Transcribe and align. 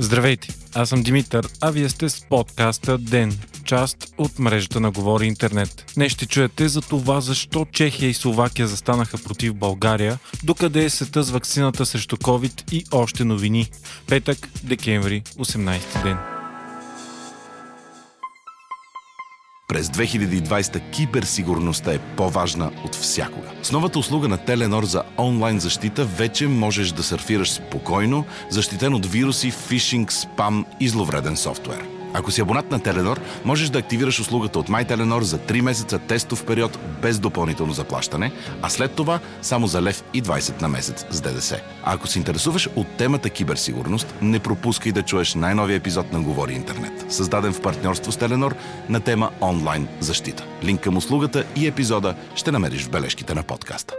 Здравейте, 0.00 0.48
аз 0.74 0.88
съм 0.88 1.02
Димитър, 1.02 1.48
а 1.60 1.70
вие 1.70 1.88
сте 1.88 2.08
с 2.08 2.24
подкаста 2.28 2.98
ДЕН, 2.98 3.38
част 3.64 4.14
от 4.18 4.38
мрежата 4.38 4.80
на 4.80 4.90
Говори 4.90 5.26
Интернет. 5.26 5.92
Днес 5.94 6.12
ще 6.12 6.26
чуете 6.26 6.68
за 6.68 6.80
това 6.80 7.20
защо 7.20 7.66
Чехия 7.72 8.08
и 8.08 8.14
Словакия 8.14 8.68
застанаха 8.68 9.18
против 9.18 9.54
България, 9.54 10.18
докъде 10.44 10.84
е 10.84 10.90
света 10.90 11.22
с 11.22 11.30
вакцината 11.30 11.86
срещу 11.86 12.16
COVID 12.16 12.72
и 12.72 12.84
още 12.92 13.24
новини. 13.24 13.70
Петък, 14.06 14.48
декември, 14.62 15.22
18 15.38 16.02
ден. 16.02 16.35
През 19.76 19.88
2020 19.88 20.90
киберсигурността 20.90 21.92
е 21.94 21.98
по-важна 21.98 22.70
от 22.84 22.94
всякога. 22.94 23.48
С 23.62 23.72
новата 23.72 23.98
услуга 23.98 24.28
на 24.28 24.36
Теленор 24.36 24.84
за 24.84 25.02
онлайн 25.18 25.60
защита 25.60 26.04
вече 26.04 26.46
можеш 26.46 26.92
да 26.92 27.02
сърфираш 27.02 27.50
спокойно, 27.50 28.24
защитен 28.50 28.94
от 28.94 29.06
вируси, 29.06 29.50
фишинг, 29.50 30.12
спам 30.12 30.66
и 30.80 30.88
зловреден 30.88 31.36
софтуер. 31.36 31.95
Ако 32.18 32.30
си 32.30 32.40
абонат 32.40 32.70
на 32.70 32.80
Теленор, 32.80 33.20
можеш 33.44 33.68
да 33.68 33.78
активираш 33.78 34.20
услугата 34.20 34.58
от 34.58 34.68
MyTelenor 34.68 35.20
за 35.20 35.38
3 35.38 35.60
месеца 35.60 35.98
тестов 35.98 36.44
период 36.44 36.78
без 37.02 37.18
допълнително 37.18 37.72
заплащане, 37.72 38.32
а 38.62 38.68
след 38.68 38.92
това 38.92 39.20
само 39.42 39.66
за 39.66 39.82
лев 39.82 40.04
и 40.14 40.22
20 40.22 40.62
на 40.62 40.68
месец 40.68 41.06
с 41.10 41.20
ДДС. 41.20 41.60
А 41.84 41.94
ако 41.94 42.06
се 42.06 42.18
интересуваш 42.18 42.68
от 42.76 42.86
темата 42.98 43.30
киберсигурност, 43.30 44.14
не 44.22 44.38
пропускай 44.38 44.92
да 44.92 45.02
чуеш 45.02 45.34
най-новия 45.34 45.76
епизод 45.76 46.12
на 46.12 46.20
Говори 46.20 46.52
Интернет, 46.52 47.12
създаден 47.12 47.52
в 47.52 47.62
партньорство 47.62 48.12
с 48.12 48.16
Теленор 48.16 48.54
на 48.88 49.00
тема 49.00 49.30
онлайн 49.40 49.88
защита. 50.00 50.44
Линк 50.64 50.80
към 50.80 50.96
услугата 50.96 51.44
и 51.56 51.66
епизода 51.66 52.14
ще 52.34 52.52
намериш 52.52 52.84
в 52.84 52.90
бележките 52.90 53.34
на 53.34 53.42
подкаста. 53.42 53.94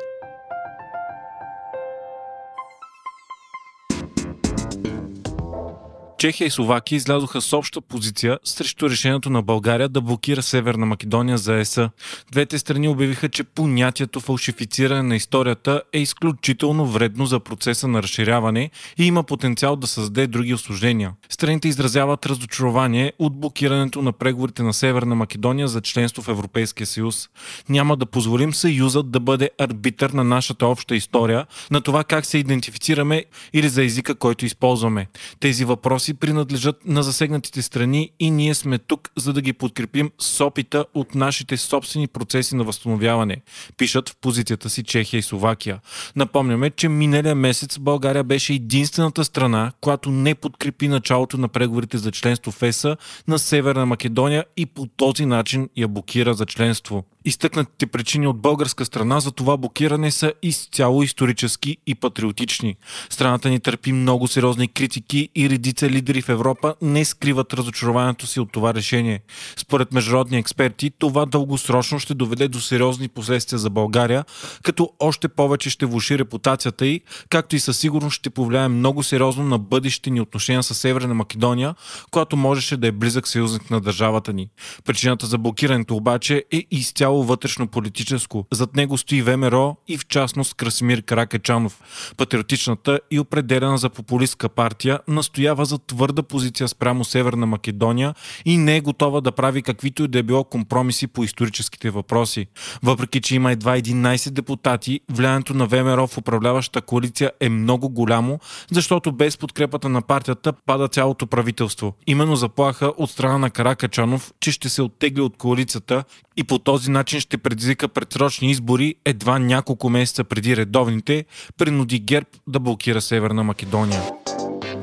Чехия 6.18 6.48
и 6.48 6.52
Словакия 6.52 6.98
излязоха 6.98 7.42
с 7.42 7.54
обща 7.54 7.82
позиция 7.82 8.40
срещу 8.44 8.90
решението 8.90 9.30
на 9.30 9.42
България 9.42 9.90
да 9.90 10.02
блокира 10.02 10.44
Северна 10.44 10.86
Македония 10.86 11.38
за 11.38 11.56
ЕСА. 11.56 11.90
Двете 12.32 12.60
страни 12.60 12.90
обявиха, 12.90 13.30
че 13.30 13.44
понятието 13.44 14.20
фалшифициране 14.20 15.02
на 15.04 15.16
историята 15.16 15.82
е 15.94 16.00
изключително 16.00 16.86
вредно 16.86 17.26
за 17.26 17.40
процеса 17.40 17.88
на 17.88 18.04
разширяване 18.04 18.72
и 18.98 19.06
има 19.06 19.24
потенциал 19.24 19.76
да 19.76 19.88
създаде 19.88 20.28
други 20.28 20.54
осложнения. 20.54 21.14
Страните 21.30 21.68
изразяват 21.68 22.26
разочарование 22.26 23.14
от 23.20 23.40
блокирането 23.40 24.02
на 24.02 24.14
преговорите 24.14 24.64
на 24.64 24.74
Северна 24.74 25.16
Македония 25.16 25.68
за 25.68 25.82
членство 25.82 26.22
в 26.22 26.28
Европейския 26.28 26.88
съюз. 26.88 27.30
Няма 27.70 27.98
да 27.98 28.06
позволим 28.06 28.54
съюзът 28.54 29.12
да 29.12 29.20
бъде 29.20 29.50
арбитър 29.58 30.10
на 30.10 30.24
нашата 30.24 30.68
обща 30.68 30.96
история, 30.96 31.46
на 31.72 31.82
това 31.82 32.04
как 32.04 32.26
се 32.26 32.38
идентифицираме 32.38 33.26
или 33.54 33.70
за 33.70 33.84
езика, 33.84 34.16
който 34.16 34.46
използваме. 34.46 35.08
Тези 35.40 35.66
въпроси 35.66 36.07
въпроси 36.08 36.14
принадлежат 36.14 36.86
на 36.86 37.04
засегнатите 37.04 37.62
страни 37.62 38.12
и 38.20 38.32
ние 38.32 38.54
сме 38.54 38.78
тук, 38.78 39.10
за 39.18 39.34
да 39.34 39.42
ги 39.42 39.54
подкрепим 39.54 40.12
с 40.20 40.46
опита 40.46 40.86
от 40.94 41.16
нашите 41.16 41.58
собствени 41.58 42.08
процеси 42.08 42.56
на 42.56 42.64
възстановяване, 42.64 43.42
пишат 43.78 44.10
в 44.10 44.16
позицията 44.22 44.70
си 44.70 44.84
Чехия 44.84 45.20
и 45.20 45.22
Словакия. 45.22 45.80
Напомняме, 46.16 46.70
че 46.70 46.90
миналия 46.90 47.36
месец 47.36 47.80
България 47.80 48.24
беше 48.24 48.54
единствената 48.54 49.26
страна, 49.26 49.72
която 49.82 50.12
не 50.12 50.36
подкрепи 50.36 50.88
началото 50.88 51.38
на 51.38 51.48
преговорите 51.48 51.98
за 51.98 52.12
членство 52.12 52.52
в 52.52 52.64
ЕСА 52.64 52.98
на 53.28 53.40
Северна 53.40 53.86
Македония 53.86 54.46
и 54.58 54.66
по 54.66 54.86
този 54.86 55.26
начин 55.26 55.70
я 55.78 55.88
блокира 55.88 56.34
за 56.34 56.46
членство. 56.46 57.04
Изтъкнатите 57.28 57.88
причини 57.88 58.28
от 58.28 58.42
българска 58.42 58.86
страна 58.86 59.20
за 59.20 59.32
това 59.32 59.58
блокиране 59.58 60.12
са 60.12 60.34
изцяло 60.44 61.04
исторически 61.04 61.78
и 61.88 61.96
патриотични. 61.96 62.76
Страната 63.10 63.50
ни 63.50 63.60
търпи 63.60 63.92
много 63.92 64.28
сериозни 64.28 64.68
критики 64.68 65.30
и 65.36 65.50
редица 65.50 65.90
лидери 65.90 66.22
в 66.22 66.30
Европа 66.30 66.76
не 66.82 67.06
скриват 67.06 67.54
разочарованието 67.54 68.28
си 68.28 68.40
от 68.40 68.52
това 68.52 68.74
решение. 68.74 69.20
Според 69.58 69.94
международни 69.94 70.38
експерти, 70.38 70.92
това 71.00 71.26
дългосрочно 71.26 72.00
ще 72.00 72.14
доведе 72.14 72.48
до 72.48 72.60
сериозни 72.60 73.08
последствия 73.08 73.60
за 73.60 73.70
България, 73.70 74.26
като 74.64 74.90
още 75.00 75.28
повече 75.28 75.70
ще 75.70 75.86
влуши 75.86 76.18
репутацията 76.18 76.86
й, 76.86 77.02
както 77.30 77.56
и 77.56 77.60
със 77.60 77.78
сигурност 77.78 78.16
ще 78.16 78.30
повлияе 78.30 78.68
много 78.68 79.04
сериозно 79.04 79.44
на 79.44 79.58
бъдещите 79.58 80.10
ни 80.10 80.22
отношения 80.22 80.64
с 80.64 80.76
Северна 80.76 81.14
Македония, 81.14 81.76
която 82.12 82.38
можеше 82.38 82.78
да 82.78 82.88
е 82.88 82.92
близък 82.92 83.28
съюзник 83.28 83.72
на 83.72 83.82
държавата 83.82 84.34
ни. 84.34 84.50
Причината 84.86 85.26
за 85.26 85.38
блокирането 85.38 85.96
обаче 85.96 86.44
е 86.52 86.64
изцяло 86.72 87.17
изцяло 87.18 87.24
вътрешно-политическо. 87.24 88.46
Зад 88.52 88.76
него 88.76 88.98
стои 88.98 89.22
ВМРО 89.22 89.76
и 89.88 89.98
в 89.98 90.08
частност 90.08 90.54
Красимир 90.54 91.02
Каракачанов. 91.02 91.82
Патриотичната 92.18 93.00
и 93.12 93.20
определена 93.20 93.78
за 93.78 93.90
популистка 93.90 94.50
партия 94.50 95.00
настоява 95.08 95.66
за 95.66 95.78
твърда 95.78 96.24
позиция 96.24 96.68
спрямо 96.68 97.06
Северна 97.06 97.46
Македония 97.46 98.14
и 98.46 98.58
не 98.58 98.76
е 98.76 98.82
готова 98.82 99.22
да 99.22 99.32
прави 99.32 99.62
каквито 99.62 100.04
и 100.04 100.08
да 100.08 100.20
е 100.20 100.24
било 100.24 100.44
компромиси 100.44 101.08
по 101.08 101.24
историческите 101.24 101.90
въпроси. 101.90 102.48
Въпреки, 102.84 103.22
че 103.22 103.36
има 103.36 103.52
едва 103.52 103.78
11 103.78 104.30
депутати, 104.30 105.00
влиянието 105.12 105.54
на 105.54 105.66
ВМРО 105.66 106.08
в 106.08 106.18
управляващата 106.18 106.82
коалиция 106.82 107.32
е 107.40 107.50
много 107.50 107.90
голямо, 107.90 108.40
защото 108.72 109.12
без 109.12 109.38
подкрепата 109.38 109.90
на 109.90 110.02
партията 110.02 110.54
пада 110.54 110.88
цялото 110.88 111.28
правителство. 111.28 111.94
Именно 112.08 112.36
заплаха 112.36 112.94
от 112.98 113.10
страна 113.10 113.38
на 113.38 113.50
Каракачанов, 113.50 114.34
че 114.40 114.52
ще 114.52 114.70
се 114.70 114.82
оттегли 114.82 115.22
от 115.22 115.38
коалицията 115.38 116.04
и 116.38 116.44
по 116.44 116.60
този 116.60 116.92
начин 116.92 117.07
ще 117.08 117.38
предизвика 117.38 117.88
предсрочни 117.88 118.52
избори 118.52 118.96
едва 119.06 119.40
няколко 119.40 119.90
месеца 119.90 120.24
преди 120.24 120.58
редовните, 120.58 121.26
принуди 121.58 122.00
ГЕРБ 122.00 122.30
да 122.48 122.60
блокира 122.60 123.02
Северна 123.02 123.44
Македония. 123.44 124.02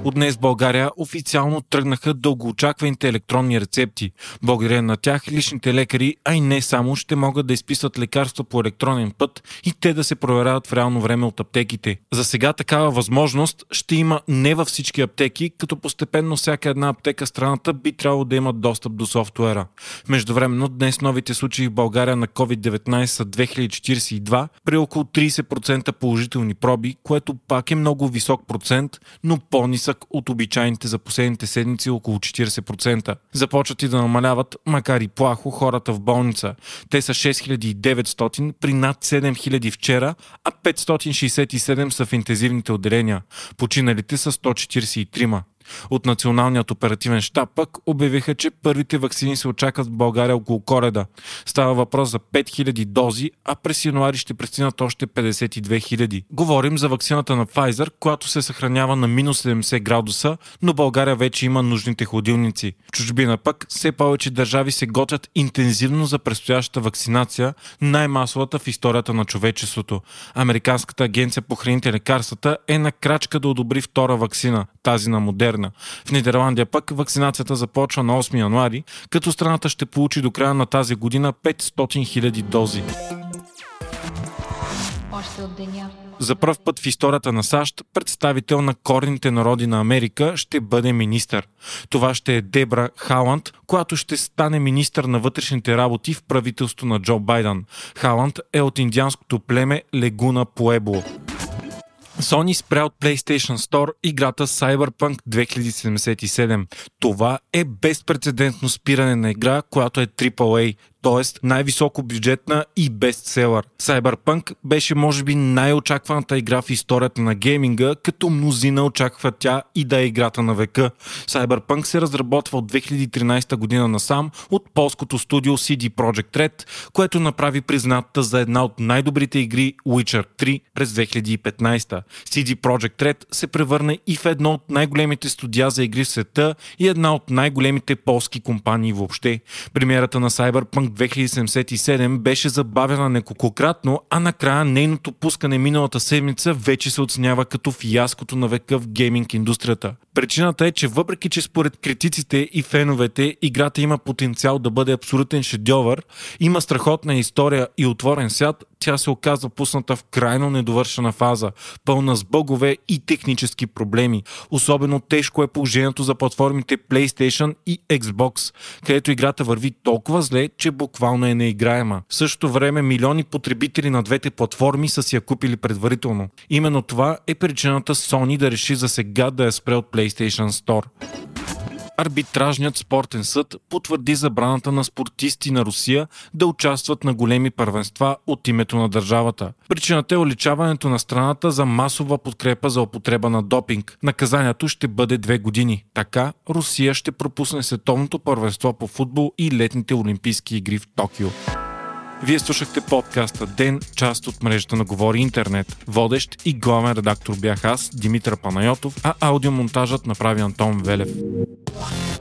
От 0.04 0.14
днес 0.14 0.36
в 0.36 0.38
България 0.38 0.90
официално 0.96 1.60
тръгнаха 1.60 2.14
дългоочакваните 2.14 3.08
електронни 3.08 3.60
рецепти. 3.60 4.12
Благодарение 4.42 4.82
на 4.82 4.96
тях 4.96 5.28
личните 5.28 5.74
лекари, 5.74 6.16
а 6.24 6.34
и 6.34 6.40
не 6.40 6.62
само, 6.62 6.96
ще 6.96 7.16
могат 7.16 7.46
да 7.46 7.52
изписват 7.52 7.98
лекарства 7.98 8.44
по 8.44 8.60
електронен 8.60 9.10
път 9.18 9.60
и 9.64 9.72
те 9.80 9.94
да 9.94 10.04
се 10.04 10.14
проверяват 10.14 10.66
в 10.66 10.72
реално 10.72 11.00
време 11.00 11.26
от 11.26 11.40
аптеките. 11.40 11.98
За 12.12 12.24
сега 12.24 12.52
такава 12.52 12.90
възможност 12.90 13.64
ще 13.70 13.96
има 13.96 14.20
не 14.28 14.54
във 14.54 14.68
всички 14.68 15.00
аптеки, 15.00 15.50
като 15.58 15.76
постепенно 15.76 16.36
всяка 16.36 16.68
една 16.68 16.88
аптека 16.88 17.26
в 17.26 17.28
страната 17.28 17.72
би 17.72 17.92
трябвало 17.92 18.24
да 18.24 18.36
има 18.36 18.52
достъп 18.52 18.96
до 18.96 19.06
софтуера. 19.06 19.66
Междувременно 20.08 20.68
днес 20.68 21.00
новите 21.00 21.34
случаи 21.34 21.68
в 21.68 21.72
България 21.72 22.16
на 22.16 22.26
COVID-19 22.26 23.04
са 23.04 23.26
2042 23.26 24.48
при 24.64 24.76
около 24.76 25.04
30% 25.04 25.92
положителни 25.92 26.54
проби, 26.54 26.96
което 27.02 27.34
пак 27.34 27.70
е 27.70 27.74
много 27.74 28.08
висок 28.08 28.46
процент, 28.46 29.00
но 29.24 29.38
по-нисък 29.50 29.93
по-нисък 29.94 30.04
от 30.10 30.28
обичайните 30.28 30.88
за 30.88 30.98
последните 30.98 31.46
седмици 31.46 31.90
около 31.90 32.18
40%. 32.18 33.16
Започват 33.32 33.82
и 33.82 33.88
да 33.88 33.96
намаляват, 33.96 34.56
макар 34.66 35.00
и 35.00 35.08
плахо, 35.08 35.50
хората 35.50 35.92
в 35.92 36.00
болница. 36.00 36.54
Те 36.90 37.02
са 37.02 37.14
6900 37.14 38.52
при 38.60 38.72
над 38.72 39.04
7000 39.04 39.72
вчера, 39.72 40.14
а 40.44 40.50
567 40.50 41.90
са 41.90 42.06
в 42.06 42.12
интензивните 42.12 42.72
отделения. 42.72 43.22
Починалите 43.56 44.16
са 44.16 44.32
143. 44.32 45.42
От 45.90 46.06
Националният 46.06 46.70
оперативен 46.70 47.20
щаб 47.20 47.48
пък 47.54 47.68
обявиха, 47.86 48.34
че 48.34 48.50
първите 48.50 48.98
вакцини 48.98 49.36
се 49.36 49.48
очакват 49.48 49.86
в 49.86 49.90
България 49.90 50.36
около 50.36 50.60
коледа. 50.60 51.06
Става 51.46 51.74
въпрос 51.74 52.10
за 52.10 52.18
5000 52.18 52.84
дози, 52.84 53.30
а 53.44 53.54
през 53.54 53.84
януари 53.84 54.16
ще 54.16 54.34
пристигнат 54.34 54.80
още 54.80 55.06
52 55.06 55.60
000. 55.60 56.24
Говорим 56.30 56.78
за 56.78 56.88
вакцината 56.88 57.36
на 57.36 57.46
Pfizer, 57.46 57.90
която 58.00 58.28
се 58.28 58.42
съхранява 58.42 58.96
на 58.96 59.08
минус 59.08 59.42
70 59.42 59.82
градуса, 59.82 60.36
но 60.62 60.72
България 60.72 61.16
вече 61.16 61.46
има 61.46 61.62
нужните 61.62 62.04
ходилници. 62.04 62.72
В 62.88 62.92
чужбина 62.92 63.36
пък 63.36 63.66
все 63.68 63.92
повече 63.92 64.30
държави 64.30 64.72
се 64.72 64.86
готвят 64.86 65.30
интензивно 65.34 66.06
за 66.06 66.18
предстоящата 66.18 66.80
вакцинация, 66.80 67.54
най-масовата 67.80 68.58
в 68.58 68.68
историята 68.68 69.14
на 69.14 69.24
човечеството. 69.24 70.00
Американската 70.34 71.04
агенция 71.04 71.42
по 71.42 71.54
храните 71.54 71.88
и 71.88 71.92
лекарствата 71.92 72.56
е 72.68 72.78
на 72.78 72.92
крачка 72.92 73.40
да 73.40 73.48
одобри 73.48 73.80
втора 73.80 74.16
вакцина, 74.16 74.66
тази 74.82 75.10
на 75.10 75.20
Модерна 75.20 75.53
Модерна. 75.54 75.70
В 76.06 76.12
Нидерландия 76.12 76.66
пък 76.66 76.90
вакцинацията 76.90 77.56
започва 77.56 78.02
на 78.02 78.22
8 78.22 78.38
януари, 78.38 78.84
като 79.10 79.32
страната 79.32 79.68
ще 79.68 79.86
получи 79.86 80.22
до 80.22 80.30
края 80.30 80.54
на 80.54 80.66
тази 80.66 80.94
година 80.94 81.32
500 81.32 81.72
000 81.74 82.42
дози. 82.42 82.82
Още 85.12 85.42
от 85.42 85.56
деня. 85.56 85.90
За 86.18 86.34
първ 86.36 86.54
път 86.64 86.78
в 86.78 86.86
историята 86.86 87.32
на 87.32 87.42
САЩ 87.42 87.82
представител 87.94 88.62
на 88.62 88.74
корните 88.74 89.30
народи 89.30 89.66
на 89.66 89.80
Америка 89.80 90.32
ще 90.36 90.60
бъде 90.60 90.92
министър. 90.92 91.48
Това 91.90 92.14
ще 92.14 92.36
е 92.36 92.42
Дебра 92.42 92.90
Халанд, 92.96 93.52
която 93.66 93.96
ще 93.96 94.16
стане 94.16 94.58
министър 94.58 95.04
на 95.04 95.18
вътрешните 95.18 95.76
работи 95.76 96.14
в 96.14 96.22
правителство 96.22 96.86
на 96.86 97.00
Джо 97.00 97.18
Байден. 97.18 97.64
Халанд 97.96 98.38
е 98.52 98.60
от 98.60 98.78
индианското 98.78 99.38
племе 99.38 99.82
Легуна 99.94 100.44
Пуебло. 100.44 101.02
Sony 102.20 102.52
спря 102.52 102.84
от 102.84 102.94
PlayStation 103.00 103.56
Store 103.56 103.92
играта 104.02 104.46
Cyberpunk 104.46 105.16
2077. 105.28 106.66
Това 107.00 107.38
е 107.52 107.64
безпредседентно 107.64 108.68
спиране 108.68 109.16
на 109.16 109.30
игра, 109.30 109.62
която 109.62 110.00
е 110.00 110.06
AAA. 110.06 110.76
т.е. 111.04 111.46
най-високо 111.46 112.02
бюджетна 112.02 112.64
и 112.76 112.90
бестселър. 112.90 113.66
Cyberpunk 113.82 114.54
беше 114.64 114.94
може 114.94 115.24
би 115.24 115.34
най-очакваната 115.34 116.38
игра 116.38 116.62
в 116.62 116.70
историята 116.70 117.22
на 117.22 117.34
гейминга, 117.34 117.94
като 118.02 118.30
мнозина 118.30 118.84
очаква 118.84 119.32
тя 119.32 119.62
и 119.74 119.84
да 119.84 119.98
е 119.98 120.06
играта 120.06 120.42
на 120.42 120.54
века. 120.54 120.90
Cyberpunk 121.26 121.82
се 121.82 122.00
разработва 122.00 122.58
от 122.58 122.72
2013 122.72 123.56
година 123.56 123.88
насам 123.88 124.30
от 124.50 124.70
полското 124.74 125.18
студио 125.18 125.56
CD 125.56 125.90
Projekt 125.90 126.36
Red, 126.36 126.66
което 126.92 127.20
направи 127.20 127.60
признатата 127.60 128.22
за 128.22 128.40
една 128.40 128.64
от 128.64 128.80
най-добрите 128.80 129.38
игри 129.38 129.74
Witcher 129.86 130.26
3 130.38 130.60
през 130.74 130.90
2015. 130.90 132.02
CD 132.30 132.56
Projekt 132.56 133.02
Red 133.02 133.24
се 133.32 133.46
превърна 133.46 133.98
и 134.06 134.16
в 134.16 134.26
едно 134.26 134.50
от 134.50 134.70
най-големите 134.70 135.28
студия 135.28 135.70
за 135.70 135.84
игри 135.84 136.04
в 136.04 136.08
света 136.08 136.54
и 136.78 136.88
една 136.88 137.14
от 137.14 137.30
най-големите 137.30 137.96
полски 137.96 138.40
компании 138.40 138.92
въобще. 138.92 139.40
Премиерата 139.74 140.20
на 140.20 140.30
Cyberpunk 140.30 140.93
2077 140.94 142.18
беше 142.18 142.48
забавена 142.48 143.08
неколкократно, 143.08 144.00
а 144.10 144.20
накрая 144.20 144.64
нейното 144.64 145.12
пускане 145.12 145.58
миналата 145.58 146.00
седмица 146.00 146.52
вече 146.52 146.90
се 146.90 147.02
оценява 147.02 147.44
като 147.44 147.70
фиаското 147.70 148.36
на 148.36 148.48
века 148.48 148.78
в 148.78 148.88
гейминг 148.88 149.34
индустрията. 149.34 149.94
Причината 150.14 150.66
е, 150.66 150.72
че 150.72 150.88
въпреки, 150.88 151.28
че 151.28 151.40
според 151.40 151.76
критиците 151.76 152.48
и 152.52 152.62
феновете 152.62 153.36
играта 153.42 153.80
има 153.80 153.98
потенциал 153.98 154.58
да 154.58 154.70
бъде 154.70 154.92
абсолютен 154.92 155.42
шедьовър, 155.42 156.02
има 156.40 156.60
страхотна 156.60 157.14
история 157.14 157.68
и 157.78 157.86
отворен 157.86 158.30
свят, 158.30 158.64
тя 158.84 158.98
се 158.98 159.10
оказва 159.10 159.48
пусната 159.50 159.96
в 159.96 160.04
крайно 160.04 160.50
недовършена 160.50 161.12
фаза, 161.12 161.50
пълна 161.84 162.16
с 162.16 162.24
бъгове 162.24 162.76
и 162.88 162.98
технически 163.06 163.66
проблеми. 163.66 164.22
Особено 164.50 165.00
тежко 165.00 165.42
е 165.42 165.46
положението 165.46 166.02
за 166.02 166.14
платформите 166.14 166.76
PlayStation 166.76 167.54
и 167.66 167.80
Xbox, 167.90 168.54
където 168.86 169.10
играта 169.10 169.44
върви 169.44 169.70
толкова 169.82 170.22
зле, 170.22 170.48
че 170.58 170.70
буквално 170.70 171.26
е 171.26 171.34
неиграема. 171.34 172.02
В 172.08 172.14
същото 172.14 172.48
време 172.52 172.82
милиони 172.82 173.24
потребители 173.24 173.90
на 173.90 174.02
двете 174.02 174.30
платформи 174.30 174.88
са 174.88 175.02
си 175.02 175.16
я 175.16 175.20
купили 175.20 175.56
предварително. 175.56 176.28
Именно 176.50 176.82
това 176.82 177.18
е 177.26 177.34
причината 177.34 177.94
Sony 177.94 178.38
да 178.38 178.50
реши 178.50 178.74
за 178.74 178.88
сега 178.88 179.30
да 179.30 179.44
я 179.44 179.52
спре 179.52 179.74
от 179.74 179.92
PlayStation 179.92 180.48
Store. 180.48 180.84
Арбитражният 181.96 182.76
спортен 182.76 183.24
съд 183.24 183.56
потвърди 183.70 184.14
забраната 184.14 184.72
на 184.72 184.84
спортисти 184.84 185.50
на 185.50 185.64
Русия 185.64 186.08
да 186.34 186.46
участват 186.46 187.04
на 187.04 187.14
големи 187.14 187.50
първенства 187.50 188.16
от 188.26 188.48
името 188.48 188.76
на 188.76 188.88
държавата. 188.88 189.52
Причината 189.68 190.14
е 190.14 190.18
уличаването 190.18 190.88
на 190.88 190.98
страната 190.98 191.50
за 191.50 191.64
масова 191.66 192.18
подкрепа 192.18 192.70
за 192.70 192.82
употреба 192.82 193.30
на 193.30 193.42
допинг. 193.42 193.98
Наказанието 194.02 194.68
ще 194.68 194.88
бъде 194.88 195.18
две 195.18 195.38
години. 195.38 195.84
Така 195.94 196.32
Русия 196.50 196.94
ще 196.94 197.12
пропусне 197.12 197.62
световното 197.62 198.18
първенство 198.18 198.72
по 198.72 198.86
футбол 198.86 199.32
и 199.38 199.50
летните 199.50 199.94
олимпийски 199.94 200.56
игри 200.56 200.78
в 200.78 200.86
Токио. 200.96 201.28
Вие 202.22 202.38
слушахте 202.38 202.80
подкаста 202.80 203.46
Ден, 203.46 203.80
част 203.96 204.26
от 204.26 204.42
мрежата 204.42 204.76
на 204.76 204.84
Говори 204.84 205.20
Интернет. 205.20 205.84
Водещ 205.86 206.36
и 206.44 206.52
главен 206.52 206.92
редактор 206.92 207.34
бях 207.40 207.64
аз, 207.64 207.90
Димитър 207.94 208.36
Панайотов, 208.36 208.96
а 209.02 209.14
аудиомонтажът 209.20 210.06
направи 210.06 210.40
Антон 210.40 210.82
Велев. 210.84 211.08
Bye. 211.74 212.13